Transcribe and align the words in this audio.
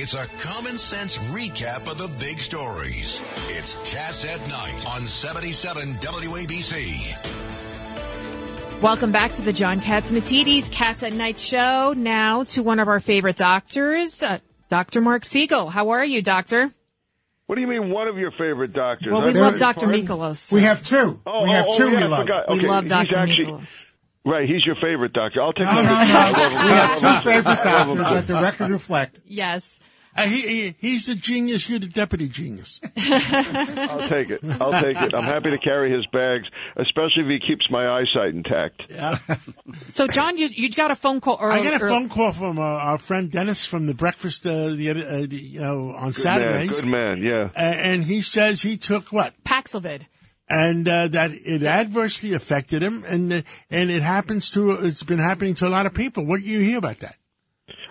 It's 0.00 0.14
a 0.14 0.26
common 0.38 0.78
sense 0.78 1.18
recap 1.18 1.90
of 1.90 1.98
the 1.98 2.06
big 2.20 2.38
stories. 2.38 3.20
It's 3.48 3.74
Cats 3.92 4.24
at 4.24 4.38
Night 4.48 4.86
on 4.94 5.02
77 5.02 5.94
WABC. 5.94 7.16
Welcome 8.80 9.10
back 9.10 9.32
to 9.32 9.42
the 9.42 9.52
John 9.52 9.80
Catsimatidis 9.80 10.70
Cats 10.70 11.02
at 11.02 11.12
Night 11.12 11.36
show. 11.36 11.94
Now 11.96 12.44
to 12.44 12.62
one 12.62 12.78
of 12.78 12.86
our 12.86 13.00
favorite 13.00 13.34
doctors, 13.36 14.22
uh, 14.22 14.38
Dr. 14.68 15.00
Marc 15.00 15.24
Siegel. 15.24 15.68
How 15.68 15.88
are 15.88 16.04
you, 16.04 16.22
doctor? 16.22 16.70
What 17.46 17.56
do 17.56 17.60
you 17.60 17.66
mean, 17.66 17.90
one 17.90 18.06
of 18.06 18.18
your 18.18 18.30
favorite 18.30 18.72
doctors? 18.74 19.10
Well, 19.10 19.22
we 19.22 19.30
I 19.30 19.32
love 19.32 19.58
Dr. 19.58 19.86
pardon? 19.86 20.06
Mikolos. 20.06 20.52
We 20.52 20.60
have 20.60 20.80
two. 20.80 21.20
Oh, 21.26 21.42
we 21.42 21.50
have 21.50 21.64
oh, 21.66 21.76
two 21.76 21.84
oh, 21.84 21.88
yeah, 21.88 22.00
we 22.02 22.06
love. 22.06 22.20
forgot. 22.20 22.48
We 22.50 22.58
Okay, 22.58 22.68
love 22.68 22.84
he's 22.84 22.90
Dr. 22.92 23.18
actually- 23.18 23.46
Mikolos. 23.46 23.84
Right, 24.24 24.46
he's 24.46 24.66
your 24.66 24.74
favorite 24.74 25.14
doctor. 25.14 25.40
I'll 25.40 25.54
take 25.54 25.64
No, 25.64 25.72
no, 25.76 25.82
no. 25.84 25.88
I 25.90 26.30
love 26.30 26.52
him. 26.52 26.66
We 26.66 26.72
have 26.74 26.98
two 27.00 27.06
I 27.06 27.12
love 27.12 27.16
him. 27.16 27.17
Favorite 27.42 27.66
I 27.66 27.72
love 27.78 27.88
him 27.88 27.96
doctors. 27.98 28.14
Let 28.14 28.26
the 28.26 28.34
record 28.42 28.70
reflect. 28.70 29.20
Yes. 29.26 29.80
Uh, 30.16 30.22
he, 30.22 30.40
he 30.40 30.74
he's 30.80 31.08
a 31.08 31.14
genius. 31.14 31.68
You're 31.70 31.78
the 31.78 31.86
deputy 31.86 32.28
genius. 32.28 32.80
I'll 32.96 34.08
take 34.08 34.30
it. 34.30 34.40
I'll 34.60 34.72
take 34.82 34.96
it. 34.96 35.14
I'm 35.14 35.22
happy 35.22 35.50
to 35.50 35.58
carry 35.58 35.92
his 35.94 36.04
bags, 36.12 36.44
especially 36.76 37.22
if 37.22 37.28
he 37.28 37.38
keeps 37.46 37.70
my 37.70 37.86
eyesight 37.86 38.34
intact. 38.34 38.82
Yeah. 38.88 39.18
So, 39.90 40.06
John, 40.08 40.36
you, 40.38 40.48
you 40.50 40.70
got 40.70 40.90
a 40.90 40.96
phone 40.96 41.20
call 41.20 41.38
earlier. 41.40 41.60
I 41.60 41.62
got 41.70 41.74
a 41.82 41.86
phone 41.86 42.08
call 42.08 42.32
from 42.32 42.58
uh, 42.58 42.62
our 42.62 42.98
friend 42.98 43.30
Dennis 43.30 43.64
from 43.66 43.86
the 43.86 43.94
breakfast 43.94 44.44
uh, 44.46 44.68
the, 44.70 44.90
uh, 44.90 45.26
the 45.26 45.36
you 45.36 45.60
know 45.60 45.90
on 45.90 46.04
Man, 46.04 46.12
Saturdays, 46.14 46.80
good 46.80 46.88
man. 46.88 47.22
Yeah. 47.22 47.50
A- 47.54 47.60
and 47.60 48.02
he 48.02 48.22
says 48.22 48.62
he 48.62 48.76
took 48.76 49.12
what 49.12 49.34
Paxlovid. 49.44 50.06
and 50.48 50.88
uh, 50.88 51.08
that 51.08 51.30
it 51.32 51.62
adversely 51.62 52.32
affected 52.32 52.82
him, 52.82 53.04
and 53.06 53.32
uh, 53.32 53.42
and 53.70 53.90
it 53.90 54.02
happens 54.02 54.50
to 54.52 54.72
it's 54.72 55.02
been 55.02 55.18
happening 55.18 55.54
to 55.54 55.68
a 55.68 55.70
lot 55.70 55.86
of 55.86 55.94
people. 55.94 56.24
What 56.26 56.40
do 56.40 56.46
you 56.46 56.60
hear 56.60 56.78
about 56.78 57.00
that? 57.00 57.16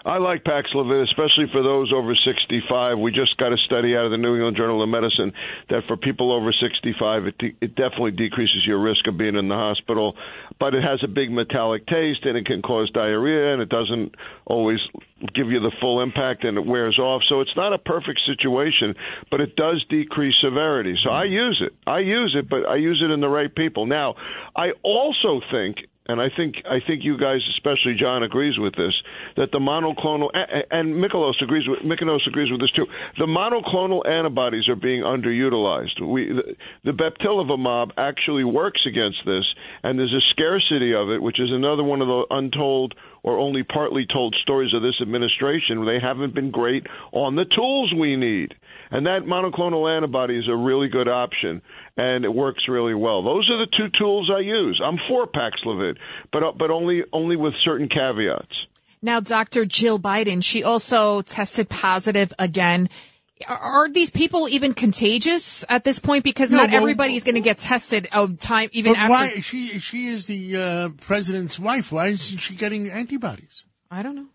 I 0.08 0.20
like 0.20 0.46
Paxlovid, 0.46 1.04
especially 1.04 1.52
for 1.52 1.62
those 1.62 1.92
over 1.94 2.16
65. 2.16 2.98
We 2.98 3.12
just 3.12 3.36
got 3.36 3.52
a 3.52 3.58
study 3.66 3.94
out 3.94 4.06
of 4.06 4.12
the 4.12 4.18
New 4.18 4.36
England 4.36 4.56
Journal 4.56 4.82
of 4.82 4.88
Medicine 4.88 5.34
that 5.70 5.84
for 5.86 5.98
people 5.98 6.32
over 6.32 6.54
65, 6.54 7.26
it, 7.28 7.38
de- 7.38 7.56
it 7.60 7.76
definitely 7.76 8.12
decreases 8.12 8.64
your 8.66 8.80
risk 8.80 9.06
of 9.08 9.18
being 9.18 9.36
in 9.36 9.50
the 9.50 9.56
hospital. 9.56 10.16
But 10.62 10.76
it 10.76 10.82
has 10.82 11.02
a 11.04 11.10
big 11.10 11.30
metallic 11.30 11.86
taste, 11.88 12.24
and 12.24 12.38
it 12.38 12.46
can 12.46 12.62
cause 12.62 12.90
diarrhea, 12.92 13.52
and 13.52 13.62
it 13.62 13.68
doesn't 13.68 14.16
always 14.46 14.80
give 15.36 15.52
you 15.52 15.60
the 15.60 15.76
full 15.82 16.02
impact, 16.02 16.46
and 16.46 16.58
it 16.58 16.66
wears 16.66 16.98
off. 16.98 17.22
So 17.28 17.42
it's 17.42 17.56
not 17.58 17.74
a 17.74 17.78
perfect 17.78 18.22
situation, 18.26 18.96
but 19.30 19.42
it 19.42 19.58
does 19.58 19.84
decrease 19.90 20.36
severity. 20.42 20.96
So 21.04 21.10
I 21.10 21.26
use 21.26 21.62
it. 21.62 21.74
I 21.86 22.00
use 22.00 22.34
it, 22.40 22.50
but 22.50 22.66
I 22.66 22.78
use 22.78 23.04
it 23.04 23.12
in 23.12 23.20
the 23.20 23.28
right 23.28 23.54
people. 23.54 23.86
Now, 23.86 24.16
I 24.56 24.70
also 24.84 25.42
think 25.52 25.80
and 26.08 26.22
I 26.22 26.28
think 26.36 26.56
I 26.66 26.80
think 26.86 27.04
you 27.04 27.18
guys, 27.18 27.40
especially 27.58 27.96
John, 28.00 28.24
agrees 28.24 28.58
with 28.58 28.76
this 28.76 28.94
that 29.36 29.52
the 29.52 29.60
monoclonal 29.60 30.30
and, 30.34 30.64
and 30.72 31.04
Mikolos 31.04 31.42
agrees 31.42 31.68
with 31.68 31.80
Mikolos 31.80 32.26
agrees 32.28 32.52
with 32.52 32.62
this 32.62 32.72
too. 32.72 32.86
The 33.18 33.26
monoclonal 33.26 34.08
antibodies 34.08 34.70
are 34.70 34.76
being 34.76 35.04
underutilized. 35.04 36.02
We 36.02 36.32
the, 36.32 36.92
the 36.92 36.92
bebtelovimab 36.92 37.92
actually 37.98 38.44
works 38.44 38.82
against 38.88 39.20
this, 39.26 39.46
and 39.84 40.00
there's 40.00 40.14
a 40.14 40.24
scarcity 40.32 40.94
of 40.94 41.10
it, 41.10 41.22
which 41.22 41.40
is 41.40 41.50
another 41.52 41.84
one 41.84 42.02
of 42.02 42.08
the 42.08 42.26
untold 42.30 42.94
or 43.28 43.38
only 43.38 43.62
partly 43.62 44.06
told 44.06 44.34
stories 44.42 44.74
of 44.74 44.82
this 44.82 44.96
administration. 45.02 45.86
They 45.86 46.00
haven't 46.02 46.34
been 46.34 46.50
great 46.50 46.88
on 47.12 47.36
the 47.36 47.44
tools 47.44 47.94
we 47.94 48.16
need. 48.16 48.54
And 48.90 49.06
that 49.06 49.24
monoclonal 49.28 49.94
antibody 49.94 50.40
is 50.40 50.48
a 50.50 50.56
really 50.56 50.88
good 50.88 51.10
option, 51.10 51.62
and 51.98 52.24
it 52.24 52.34
works 52.34 52.64
really 52.70 52.94
well. 52.94 53.22
Those 53.22 53.50
are 53.50 53.58
the 53.58 53.68
two 53.78 53.90
tools 54.00 54.32
I 54.34 54.40
use. 54.40 54.82
I'm 54.82 54.98
for 55.10 55.28
Paxlovid, 55.28 55.98
but 56.32 56.42
uh, 56.42 56.54
but 56.58 56.72
only 56.72 57.04
only 57.12 57.36
with 57.36 57.54
certain 57.66 57.90
caveats. 57.90 58.56
Now, 59.02 59.20
Dr. 59.20 59.66
Jill 59.66 60.00
Biden, 60.00 60.42
she 60.42 60.64
also 60.64 61.22
tested 61.22 61.68
positive 61.68 62.32
again. 62.40 62.88
Are, 63.48 63.88
these 63.90 64.10
people 64.10 64.50
even 64.50 64.74
contagious 64.74 65.64
at 65.70 65.84
this 65.84 66.00
point? 66.00 66.24
Because 66.24 66.50
No, 66.52 66.58
not 66.58 66.72
well- 66.72 66.82
everybody 66.82 67.16
is 67.16 67.24
going 67.24 67.36
to 67.36 67.42
get 67.42 67.60
tested 67.60 68.08
of 68.12 68.40
time, 68.40 68.70
even 68.74 68.94
But 68.94 69.00
after. 69.00 69.12
why 69.12 69.40
she 69.42 69.80
she 69.80 70.08
is 70.08 70.26
the 70.26 70.56
uh, 70.56 70.90
president's 71.02 71.60
wife? 71.60 71.92
Why 71.92 72.08
isn't 72.08 72.40
she 72.40 72.56
getting 72.56 72.90
antibodies? 72.90 73.64
I 73.92 74.02
don't 74.02 74.16
know. 74.16 74.28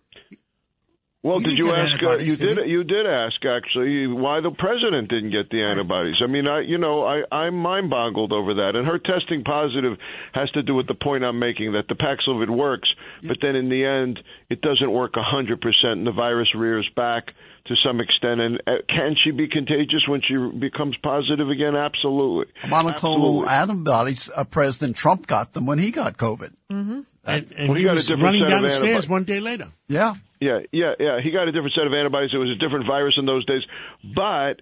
Well, 1.24 1.38
He 1.38 1.44
did 1.44 1.58
you 1.58 1.70
ask? 1.72 2.02
Uh, 2.02 2.16
you 2.16 2.34
did 2.34 2.56
did. 2.56 2.64
he? 2.66 2.70
You 2.72 2.82
did 2.82 3.06
ask 3.06 3.36
actually 3.46 4.08
why 4.08 4.40
the 4.40 4.50
president 4.50 5.08
didn't 5.08 5.30
get 5.30 5.50
the 5.50 5.62
antibodies. 5.62 6.16
I 6.22 6.26
mean, 6.26 6.48
I 6.48 6.62
you 6.62 6.78
know 6.78 7.04
I 7.04 7.22
I'm 7.30 7.54
mind 7.54 7.90
boggled 7.90 8.32
over 8.32 8.54
that. 8.54 8.72
And 8.74 8.86
her 8.88 8.98
testing 8.98 9.44
positive 9.44 9.98
has 10.32 10.50
to 10.52 10.62
do 10.64 10.74
with 10.74 10.88
the 10.88 10.94
point 10.94 11.22
I'm 11.24 11.38
making 11.38 11.72
that 11.72 11.86
the 11.88 11.94
Paxlovid 11.94 12.50
works, 12.50 12.88
but 13.22 13.36
then 13.40 13.54
in 13.54 13.68
the 13.68 13.84
end 13.84 14.18
it 14.50 14.62
doesn't 14.62 14.90
work 14.90 15.12
a 15.16 15.22
hundred 15.22 15.60
percent, 15.60 15.98
and 15.98 16.06
the 16.06 16.12
virus 16.12 16.48
rears 16.56 16.90
back 16.96 17.26
to 17.66 17.74
some 17.86 18.00
extent. 18.00 18.40
And 18.40 18.60
uh, 18.66 18.82
can 18.88 19.14
she 19.22 19.30
be 19.30 19.46
contagious 19.46 20.02
when 20.08 20.22
she 20.26 20.34
becomes 20.58 20.96
positive 21.04 21.48
again? 21.50 21.76
Absolutely. 21.76 22.52
monoclonal 22.64 23.46
Absolutely. 23.46 23.48
antibodies. 23.48 24.28
Uh, 24.34 24.42
President 24.42 24.96
Trump 24.96 25.28
got 25.28 25.52
them 25.52 25.66
when 25.66 25.78
he 25.78 25.92
got 25.92 26.16
COVID. 26.16 26.52
And, 27.24 27.52
and 27.56 27.68
Well, 27.68 27.76
he 27.76 27.82
he 27.82 27.84
got 27.86 27.92
a 27.92 27.94
was 27.94 28.06
different 28.06 28.24
running 28.24 28.42
set 28.42 28.50
down 28.50 28.64
of 28.64 28.70
the 28.70 28.76
stairs 28.76 29.08
one 29.08 29.24
day 29.24 29.40
later. 29.40 29.72
Yeah. 29.88 30.14
Yeah, 30.40 30.60
yeah, 30.72 30.94
yeah. 30.98 31.20
He 31.22 31.30
got 31.30 31.46
a 31.46 31.52
different 31.52 31.74
set 31.74 31.86
of 31.86 31.92
antibodies. 31.94 32.30
It 32.34 32.38
was 32.38 32.50
a 32.50 32.58
different 32.58 32.86
virus 32.86 33.14
in 33.16 33.26
those 33.26 33.46
days, 33.46 33.62
but 34.14 34.60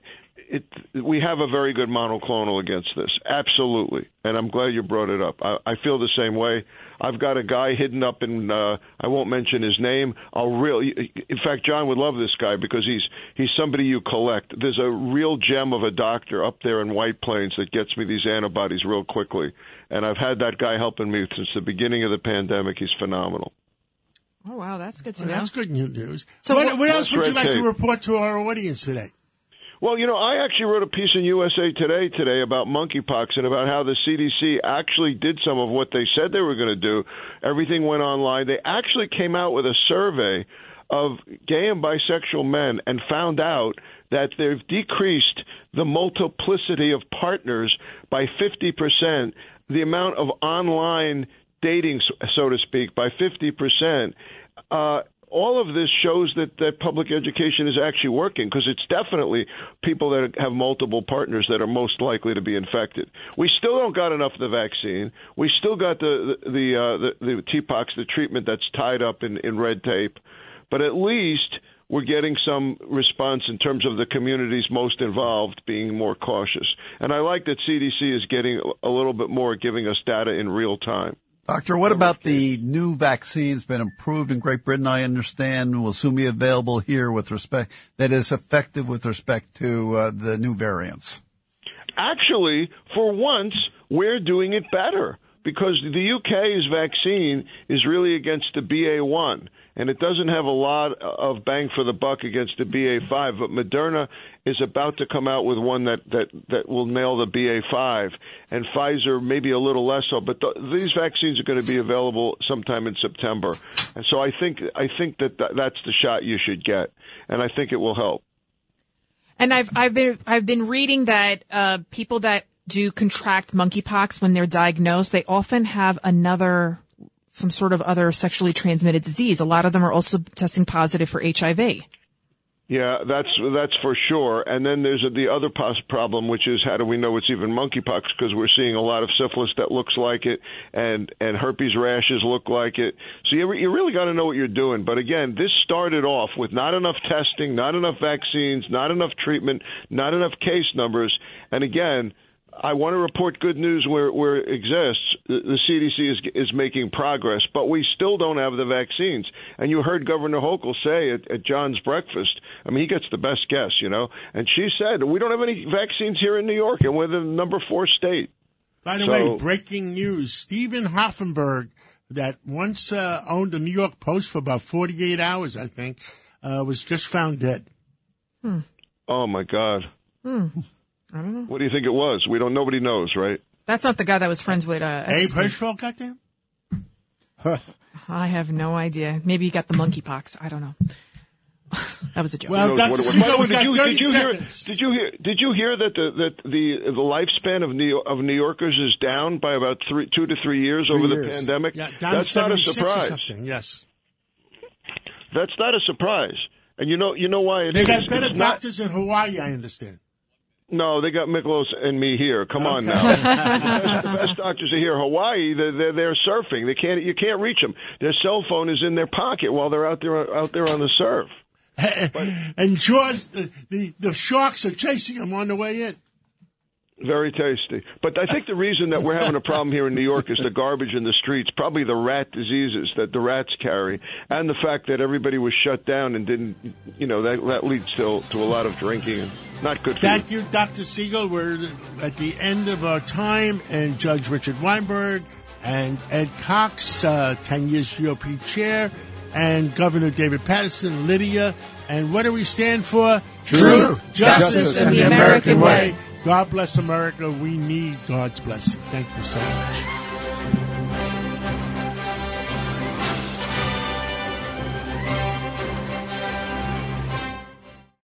it, 0.49 0.65
we 1.05 1.21
have 1.21 1.39
a 1.41 1.47
very 1.47 1.73
good 1.73 1.89
monoclonal 1.89 2.61
against 2.61 2.89
this. 2.97 3.11
Absolutely, 3.29 4.09
and 4.25 4.37
I'm 4.37 4.49
glad 4.49 4.69
you 4.75 4.83
brought 4.83 5.09
it 5.11 5.21
up. 5.21 5.37
I, 5.43 5.57
I 5.67 5.75
feel 5.83 5.99
the 5.99 6.09
same 6.17 6.35
way. 6.35 6.65
I've 7.01 7.19
got 7.19 7.37
a 7.37 7.43
guy 7.43 7.75
hidden 7.75 8.03
up 8.03 8.23
in. 8.23 8.51
Uh, 8.51 8.77
I 9.01 9.07
won't 9.09 9.29
mention 9.31 9.63
his 9.63 9.77
name. 9.81 10.15
I'll 10.33 10.51
really. 10.53 11.13
In 11.29 11.39
fact, 11.45 11.65
John 11.67 11.87
would 11.89 11.99
love 11.99 12.15
this 12.17 12.35
guy 12.41 12.57
because 12.61 12.85
he's 12.87 13.03
he's 13.37 13.51
somebody 13.59 13.85
you 13.85 14.01
collect. 14.01 14.53
There's 14.61 14.79
a 14.83 14.91
real 14.91 15.37
gem 15.37 15.73
of 15.73 15.83
a 15.83 15.91
doctor 15.91 16.45
up 16.45 16.59
there 16.63 16.81
in 16.83 16.95
White 16.95 17.21
Plains 17.23 17.55
that 17.57 17.71
gets 17.73 17.97
me 17.97 18.05
these 18.05 18.27
antibodies 18.27 18.85
real 18.85 19.05
quickly, 19.05 19.53
and 19.91 20.05
I've 20.05 20.17
had 20.19 20.39
that 20.41 20.59
guy 20.59 20.77
helping 20.77 21.11
me 21.11 21.27
since 21.37 21.49
the 21.55 21.61
beginning 21.63 22.05
of 22.05 22.11
the 22.11 22.19
pandemic. 22.19 22.77
He's 22.79 22.89
phenomenal. 22.99 23.53
Oh, 24.49 24.57
wow. 24.57 24.79
That's 24.79 25.03
good 25.03 25.15
to 25.17 25.23
Well, 25.25 25.33
know. 25.33 25.39
that's 25.39 25.51
good 25.51 25.71
news. 25.71 26.25
So 26.41 26.55
what, 26.55 26.65
what- 26.67 26.79
what 26.79 26.89
else 26.89 27.13
would 27.13 27.27
you 27.27 27.35
red 27.35 27.35
like 27.35 27.51
to 27.51 27.63
report 27.63 28.03
to 28.05 28.17
our 28.17 28.39
audience 28.39 28.81
today? 28.81 29.13
Well, 29.83 29.97
you 29.97 30.07
know, 30.07 30.17
I 30.17 30.45
actually 30.45 30.67
wrote 30.67 30.83
a 30.83 30.87
piece 30.87 31.09
in 31.15 31.25
USA 31.25 31.73
Today 31.75 32.11
today 32.15 32.43
about 32.43 32.67
monkeypox 32.67 33.29
and 33.37 33.47
about 33.47 33.67
how 33.67 33.83
the 33.83 33.97
CDC 34.07 34.59
actually 34.63 35.15
did 35.15 35.41
some 35.43 35.59
of 35.59 35.71
what 35.71 35.89
they 35.91 36.05
said 36.15 36.33
they 36.33 36.41
were 36.41 36.55
going 36.55 36.69
to 36.69 36.77
do. 36.77 37.05
Everything 37.43 37.87
went 37.87 38.03
online. 38.03 38.47
They 38.47 38.59
actually 38.63 39.09
came 39.09 39.35
out 39.35 39.53
with 39.53 39.65
a 39.65 39.75
survey 39.89 40.45
of 40.91 41.13
gay 41.49 41.69
and 41.69 41.83
bisexual 41.83 42.45
men 42.45 42.83
and 42.87 43.01
found 43.09 43.41
out 43.41 43.73
that 44.11 44.29
they've 44.37 44.67
decreased 44.69 45.41
the 45.73 45.87
multiplicity 45.87 46.93
of 46.93 47.01
partners 47.19 47.75
by 48.11 48.27
50%, 48.27 49.33
the 49.71 49.81
amount 49.81 50.19
of 50.19 50.29
online 50.43 51.27
dating, 51.63 52.03
so 52.37 52.51
to 52.51 52.59
speak, 52.59 52.95
by 52.95 53.09
50%. 53.09 54.13
Uh, 54.71 55.05
all 55.31 55.61
of 55.61 55.75
this 55.75 55.89
shows 56.03 56.33
that, 56.37 56.57
that 56.59 56.81
public 56.81 57.09
education 57.13 57.69
is 57.69 57.79
actually 57.83 58.11
working 58.11 58.49
because 58.49 58.69
it's 58.69 58.85
definitely 58.89 59.47
people 59.83 60.11
that 60.11 60.35
have 60.39 60.53
multiple 60.53 61.03
partners 61.03 61.47
that 61.51 61.63
are 61.63 61.67
most 61.67 62.01
likely 62.01 62.35
to 62.35 62.41
be 62.41 62.57
infected. 62.57 63.11
We 63.39 63.49
still 63.59 63.79
don't 63.79 63.95
got 63.95 64.13
enough 64.13 64.33
of 64.35 64.41
the 64.41 64.49
vaccine. 64.49 65.13
We 65.37 65.51
still 65.59 65.77
got 65.77 65.99
the 65.99 66.35
the 66.45 66.51
the, 66.51 66.67
uh, 66.77 67.25
the, 67.25 67.37
the 67.37 67.43
TPOXX, 67.43 67.87
the 67.97 68.05
treatment 68.05 68.47
that's 68.47 68.69
tied 68.77 69.03
up 69.03 69.23
in, 69.23 69.39
in 69.39 69.59
red 69.59 69.83
tape, 69.83 70.19
but 70.71 70.81
at 70.81 70.95
least 70.95 71.59
we're 71.89 72.03
getting 72.03 72.37
some 72.47 72.77
response 72.89 73.43
in 73.49 73.59
terms 73.59 73.85
of 73.85 73.97
the 73.97 74.07
communities 74.07 74.65
most 74.71 75.01
involved 75.01 75.61
being 75.67 75.97
more 75.97 76.15
cautious. 76.15 76.67
And 77.01 77.13
I 77.13 77.19
like 77.19 77.45
that 77.47 77.57
CDC 77.69 78.17
is 78.17 78.25
getting 78.27 78.61
a 78.83 78.89
little 78.89 79.13
bit 79.13 79.29
more, 79.29 79.57
giving 79.57 79.89
us 79.89 79.97
data 80.07 80.31
in 80.31 80.49
real 80.49 80.79
time. 80.79 81.17
Doctor, 81.51 81.77
what 81.77 81.91
about 81.91 82.23
the 82.23 82.59
new 82.59 82.95
vaccines 82.95 83.65
been 83.65 83.81
approved 83.81 84.31
in 84.31 84.39
Great 84.39 84.65
Britain? 84.65 84.87
I 84.87 85.03
understand 85.03 85.83
will 85.83 85.93
soon 85.93 86.15
be 86.15 86.27
available 86.27 86.79
here 86.79 87.11
with 87.11 87.33
respect 87.33 87.73
that 87.97 88.13
is 88.13 88.31
effective 88.31 88.89
with 88.89 89.05
respect 89.05 89.55
to 89.57 89.97
uh, 89.97 90.11
the 90.15 90.39
new 90.39 90.55
variants. 90.55 91.23
actually, 91.97 92.71
for 92.95 93.13
once, 93.13 93.53
we're 93.91 94.21
doing 94.21 94.53
it 94.53 94.63
better 94.71 95.19
because 95.43 95.77
the 95.83 96.13
UK's 96.13 96.69
vaccine 96.73 97.49
is 97.69 97.85
really 97.85 98.15
against 98.15 98.47
the 98.55 98.61
BA1, 98.61 99.49
and 99.75 99.91
it 99.91 99.99
doesn't 99.99 100.29
have 100.29 100.45
a 100.45 100.49
lot 100.49 100.93
of 101.03 101.45
bang 101.45 101.69
for 101.75 101.83
the 101.83 101.93
buck 101.93 102.21
against 102.23 102.59
the 102.59 102.65
BA5. 102.65 103.41
But 103.41 103.51
Moderna 103.51 104.07
is 104.47 104.61
about 104.63 104.97
to 104.97 105.07
come 105.07 105.29
out 105.29 105.43
with 105.43 105.59
one 105.59 105.85
that 105.85 105.99
that 106.11 106.27
that 106.49 106.69
will 106.69 106.87
nail 106.87 107.19
the 107.19 107.27
BA5, 107.27 108.11
and 108.51 108.65
Pfizer 108.75 109.23
maybe 109.23 109.51
a 109.51 109.59
little 109.59 109.87
less 109.87 110.03
so. 110.11 110.21
But 110.21 110.41
th- 110.41 110.55
these 110.73 110.91
vaccines 110.99 111.39
are 111.39 111.45
going 111.45 111.59
to 111.59 111.67
be 111.67 111.79
available 111.79 112.37
sometime 112.49 112.87
in 112.87 112.97
September, 113.01 113.59
and 113.95 114.05
so 114.11 114.21
I 114.21 114.31
think 114.39 114.59
I 114.75 114.89
think 114.99 115.19
that 115.19 115.37
th- 115.37 115.51
that's 115.57 115.77
the 115.85 115.93
shot 116.03 116.25
you 116.25 116.39
should 116.45 116.65
get, 116.65 116.93
and 117.29 117.43
I 117.43 117.49
think 117.55 117.73
it 117.73 117.77
will 117.77 117.95
help. 117.95 118.23
And 119.39 119.53
I've 119.53 119.71
I've 119.77 119.95
been 119.95 120.19
I've 120.27 120.47
been 120.47 120.69
reading 120.69 121.07
that 121.07 121.45
uh, 121.51 121.79
people 121.91 122.21
that 122.21 122.45
do 122.67 122.91
contract 122.91 123.53
monkeypox 123.53 124.23
when 124.23 124.33
they're 124.33 124.47
diagnosed, 124.47 125.13
they 125.13 125.25
often 125.25 125.65
have 125.65 125.99
another 126.03 126.79
some 127.29 127.51
sort 127.51 127.73
of 127.73 127.81
other 127.83 128.11
sexually 128.11 128.53
transmitted 128.53 129.03
disease. 129.03 129.41
A 129.41 129.45
lot 129.45 129.65
of 129.65 129.73
them 129.73 129.85
are 129.85 129.93
also 129.93 130.19
testing 130.19 130.65
positive 130.65 131.09
for 131.09 131.23
HIV. 131.23 131.85
Yeah, 132.71 132.99
that's 133.03 133.27
that's 133.53 133.73
for 133.83 133.97
sure. 134.09 134.45
And 134.47 134.65
then 134.65 134.85
there's 134.85 135.05
the 135.13 135.27
other 135.27 135.49
pos- 135.51 135.83
problem, 135.89 136.29
which 136.29 136.47
is 136.47 136.61
how 136.65 136.77
do 136.77 136.85
we 136.85 136.99
know 136.99 137.17
it's 137.17 137.27
even 137.29 137.51
monkeypox? 137.51 138.03
Because 138.17 138.33
we're 138.33 138.47
seeing 138.57 138.77
a 138.77 138.81
lot 138.81 139.03
of 139.03 139.09
syphilis 139.19 139.51
that 139.57 139.73
looks 139.73 139.95
like 139.97 140.25
it, 140.25 140.39
and 140.73 141.13
and 141.21 141.37
herpes 141.37 141.73
rashes 141.77 142.23
look 142.23 142.49
like 142.49 142.79
it. 142.79 142.95
So 143.29 143.35
you 143.35 143.53
you 143.55 143.73
really 143.73 143.93
got 143.93 144.05
to 144.05 144.15
know 144.15 144.25
what 144.25 144.37
you're 144.37 144.47
doing. 144.47 144.85
But 144.85 144.99
again, 144.99 145.35
this 145.37 145.51
started 145.65 146.05
off 146.05 146.31
with 146.37 146.53
not 146.53 146.75
enough 146.75 146.95
testing, 147.09 147.57
not 147.57 147.75
enough 147.75 147.97
vaccines, 148.01 148.65
not 148.71 148.93
enough 148.93 149.11
treatment, 149.25 149.63
not 149.91 150.15
enough 150.15 150.39
case 150.39 150.71
numbers, 150.77 151.13
and 151.51 151.65
again 151.65 152.13
I 152.53 152.73
want 152.75 152.95
to 152.95 152.99
report 152.99 153.39
good 153.41 153.57
news 153.57 153.87
where, 153.89 154.13
where 154.13 154.37
it 154.37 154.49
exists. 154.49 155.05
The, 155.27 155.41
the 155.45 155.59
CDC 155.69 156.11
is 156.13 156.19
is 156.35 156.53
making 156.55 156.91
progress, 156.91 157.41
but 157.55 157.67
we 157.67 157.85
still 157.95 158.17
don't 158.19 158.37
have 158.39 158.53
the 158.53 158.65
vaccines. 158.65 159.27
And 159.59 159.71
you 159.71 159.83
heard 159.83 160.07
Governor 160.07 160.39
Hochul 160.41 160.75
say 160.85 161.13
at, 161.13 161.31
at 161.31 161.45
John's 161.47 161.79
breakfast. 161.81 162.41
I 162.67 162.71
mean, 162.71 162.81
he 162.81 162.87
gets 162.87 163.05
the 163.11 163.19
best 163.19 163.49
guess, 163.49 163.71
you 163.81 163.89
know. 163.89 164.09
And 164.35 164.49
she 164.55 164.69
said 164.79 165.03
we 165.05 165.19
don't 165.19 165.31
have 165.31 165.43
any 165.43 165.65
vaccines 165.65 166.19
here 166.21 166.39
in 166.39 166.47
New 166.47 166.55
York, 166.57 166.81
and 166.83 166.95
we're 166.95 167.07
the 167.07 167.21
number 167.21 167.63
four 167.69 167.87
state. 167.87 168.31
By 168.85 168.99
the 168.99 169.05
So- 169.05 169.11
way, 169.33 169.39
breaking 169.39 169.95
news: 169.95 170.33
Steven 170.35 170.85
Hoffenberg, 170.85 171.71
that 172.11 172.39
once 172.47 172.93
uh, 172.93 173.25
owned 173.29 173.53
the 173.53 173.59
New 173.59 173.73
York 173.73 174.01
Post 174.01 174.31
for 174.31 174.39
about 174.39 174.63
48 174.63 175.21
hours, 175.21 175.57
I 175.57 175.67
think, 175.67 175.99
uh, 176.43 176.65
was 176.67 176.83
just 176.83 177.07
found 177.07 177.39
dead. 177.41 177.67
Oh 179.09 179.27
my 179.27 179.43
God. 179.45 179.83
I 181.13 181.19
don't 181.19 181.35
know. 181.35 181.45
What 181.47 181.59
do 181.59 181.65
you 181.65 181.71
think 181.71 181.87
it 181.87 181.91
was? 181.93 182.27
We 182.29 182.39
don't. 182.39 182.55
Nobody 182.55 182.81
knows, 182.81 183.13
right? 183.17 183.41
That's 183.67 183.85
not 183.85 183.97
the 183.97 184.05
guy 184.05 184.19
that 184.19 184.29
was 184.29 184.41
friends 184.41 184.67
with 184.67 184.83
uh, 184.83 185.05
Abe 185.07 185.23
Epstein. 185.25 185.45
Hirschfeld 185.49 185.79
got. 185.79 187.61
I 188.09 188.27
have 188.27 188.51
no 188.53 188.75
idea. 188.75 189.21
Maybe 189.25 189.45
he 189.47 189.51
got 189.51 189.69
the 189.69 189.75
monkeypox. 189.75 190.37
I 190.41 190.49
don't 190.49 190.61
know. 190.61 190.75
that 192.15 192.23
was 192.23 192.35
a 192.35 192.39
joke. 192.39 192.51
Well, 192.51 192.77
Dr. 192.77 192.91
what 192.91 193.01
it 193.01 193.07
was. 193.07 193.13
Siegel, 193.15 193.29
By 193.29 193.33
the 193.33 193.39
way, 193.43 193.47
we 193.47 193.55
did 193.55 193.65
you 193.65 193.75
did 193.77 194.01
you 194.01 194.13
hear 194.13 194.33
did 194.33 194.81
you 194.81 194.91
hear 194.91 195.11
did 195.23 195.39
you 195.41 195.53
hear 195.55 195.77
that 195.77 195.91
the 195.95 196.11
that 196.17 196.43
the 196.51 196.77
the 196.87 197.01
lifespan 197.01 197.63
of 197.63 197.75
New 197.75 198.01
of 198.05 198.19
New 198.19 198.35
Yorkers 198.35 198.77
is 198.77 198.97
down 199.07 199.39
by 199.39 199.55
about 199.55 199.79
three 199.89 200.09
two 200.15 200.27
to 200.27 200.35
three 200.43 200.63
years 200.65 200.91
over 200.91 201.07
the 201.07 201.29
pandemic? 201.31 201.77
Yeah, 201.77 201.91
down 202.01 202.15
That's 202.15 202.35
not 202.35 202.51
a 202.53 202.59
76 202.61 202.69
or 202.69 202.73
surprise. 202.73 203.09
something. 203.09 203.45
Yes, 203.45 203.85
That's 205.35 205.53
not 205.59 205.75
a 205.75 205.81
surprise. 205.87 206.37
And 206.79 206.89
you 206.91 206.97
know 206.97 207.15
you 207.15 207.29
know 207.29 207.43
why 207.43 207.65
it 207.65 207.75
they 207.75 207.83
is? 207.83 207.87
got 207.87 208.09
better 208.09 208.27
It's 208.27 208.35
not- 208.35 208.55
doctors 208.55 208.81
in 208.81 208.89
Hawaii. 208.89 209.39
I 209.39 209.53
understand. 209.53 210.01
No, 210.73 211.01
they 211.01 211.11
got 211.11 211.29
Miklos 211.29 211.67
and 211.77 211.99
me 211.99 212.17
here. 212.17 212.47
Come 212.47 212.67
on 212.67 212.87
now. 212.87 213.03
the, 213.03 213.09
best, 213.23 214.03
the 214.05 214.13
best 214.13 214.37
doctors 214.37 214.73
are 214.73 214.79
here. 214.79 214.97
Hawaii, 214.97 215.55
they're, 215.55 215.73
they're 215.73 215.93
they're 215.93 216.19
surfing. 216.27 216.67
They 216.67 216.75
can't 216.75 217.03
you 217.03 217.15
can't 217.15 217.41
reach 217.41 217.59
them. 217.61 217.75
Their 218.01 218.15
cell 218.23 218.45
phone 218.49 218.69
is 218.69 218.83
in 218.87 218.95
their 218.95 219.09
pocket 219.09 219.53
while 219.53 219.71
they're 219.71 219.89
out 219.89 220.01
there 220.01 220.35
out 220.35 220.53
there 220.53 220.69
on 220.69 220.79
the 220.79 220.91
surf. 220.97 221.29
and 222.57 222.77
Jaws, 222.77 223.29
the, 223.29 223.51
the 223.69 223.95
the 223.99 224.13
sharks 224.13 224.65
are 224.65 224.75
chasing 224.75 225.19
them 225.19 225.33
on 225.33 225.49
the 225.49 225.57
way 225.57 225.83
in. 225.83 225.97
Very 227.03 227.33
tasty. 227.33 227.83
But 228.03 228.19
I 228.19 228.27
think 228.27 228.45
the 228.47 228.55
reason 228.55 228.91
that 228.91 229.03
we're 229.03 229.19
having 229.19 229.35
a 229.35 229.41
problem 229.41 229.73
here 229.73 229.87
in 229.87 229.95
New 229.95 230.03
York 230.03 230.29
is 230.29 230.39
the 230.43 230.51
garbage 230.51 230.93
in 230.95 231.03
the 231.03 231.15
streets, 231.23 231.49
probably 231.57 231.83
the 231.83 231.95
rat 231.95 232.31
diseases 232.31 232.91
that 232.97 233.13
the 233.13 233.21
rats 233.21 233.51
carry, 233.61 234.01
and 234.29 234.49
the 234.49 234.55
fact 234.63 234.89
that 234.89 235.01
everybody 235.01 235.39
was 235.39 235.55
shut 235.65 235.87
down 235.87 236.15
and 236.15 236.27
didn't, 236.27 236.57
you 236.99 237.07
know, 237.07 237.23
that, 237.23 237.43
that 237.47 237.65
leads 237.65 237.87
to, 237.95 238.23
to 238.31 238.43
a 238.43 238.45
lot 238.45 238.67
of 238.67 238.77
drinking 238.79 239.21
and 239.21 239.31
not 239.63 239.83
good 239.83 239.99
for 239.99 240.05
you. 240.05 240.11
Thank 240.11 240.31
you, 240.31 240.43
Dr. 240.53 240.85
Siegel. 240.85 241.29
We're 241.29 241.71
at 242.03 242.17
the 242.19 242.35
end 242.39 242.69
of 242.69 242.85
our 242.85 243.01
time, 243.01 243.63
and 243.71 243.99
Judge 243.99 244.29
Richard 244.29 244.61
Weinberg 244.61 245.23
and 245.63 245.99
Ed 246.11 246.29
Cox, 246.43 247.03
uh, 247.05 247.35
10 247.45 247.69
years 247.69 247.95
GOP 247.95 248.45
chair, 248.45 248.91
and 249.35 249.75
Governor 249.75 250.11
David 250.11 250.45
Paterson, 250.45 251.07
Lydia. 251.07 251.55
And 251.89 252.13
what 252.13 252.25
do 252.25 252.33
we 252.33 252.45
stand 252.45 252.85
for? 252.85 253.23
Truth, 253.45 254.13
justice, 254.13 254.79
and 254.79 254.95
the 254.95 255.07
American 255.07 255.61
way. 255.61 255.97
God 256.25 256.51
bless 256.51 256.77
America. 256.77 257.31
We 257.31 257.57
need 257.57 257.99
God's 258.07 258.41
blessing. 258.41 258.81
Thank 258.91 259.07
you 259.17 259.23
so 259.23 259.41
much. 259.41 260.10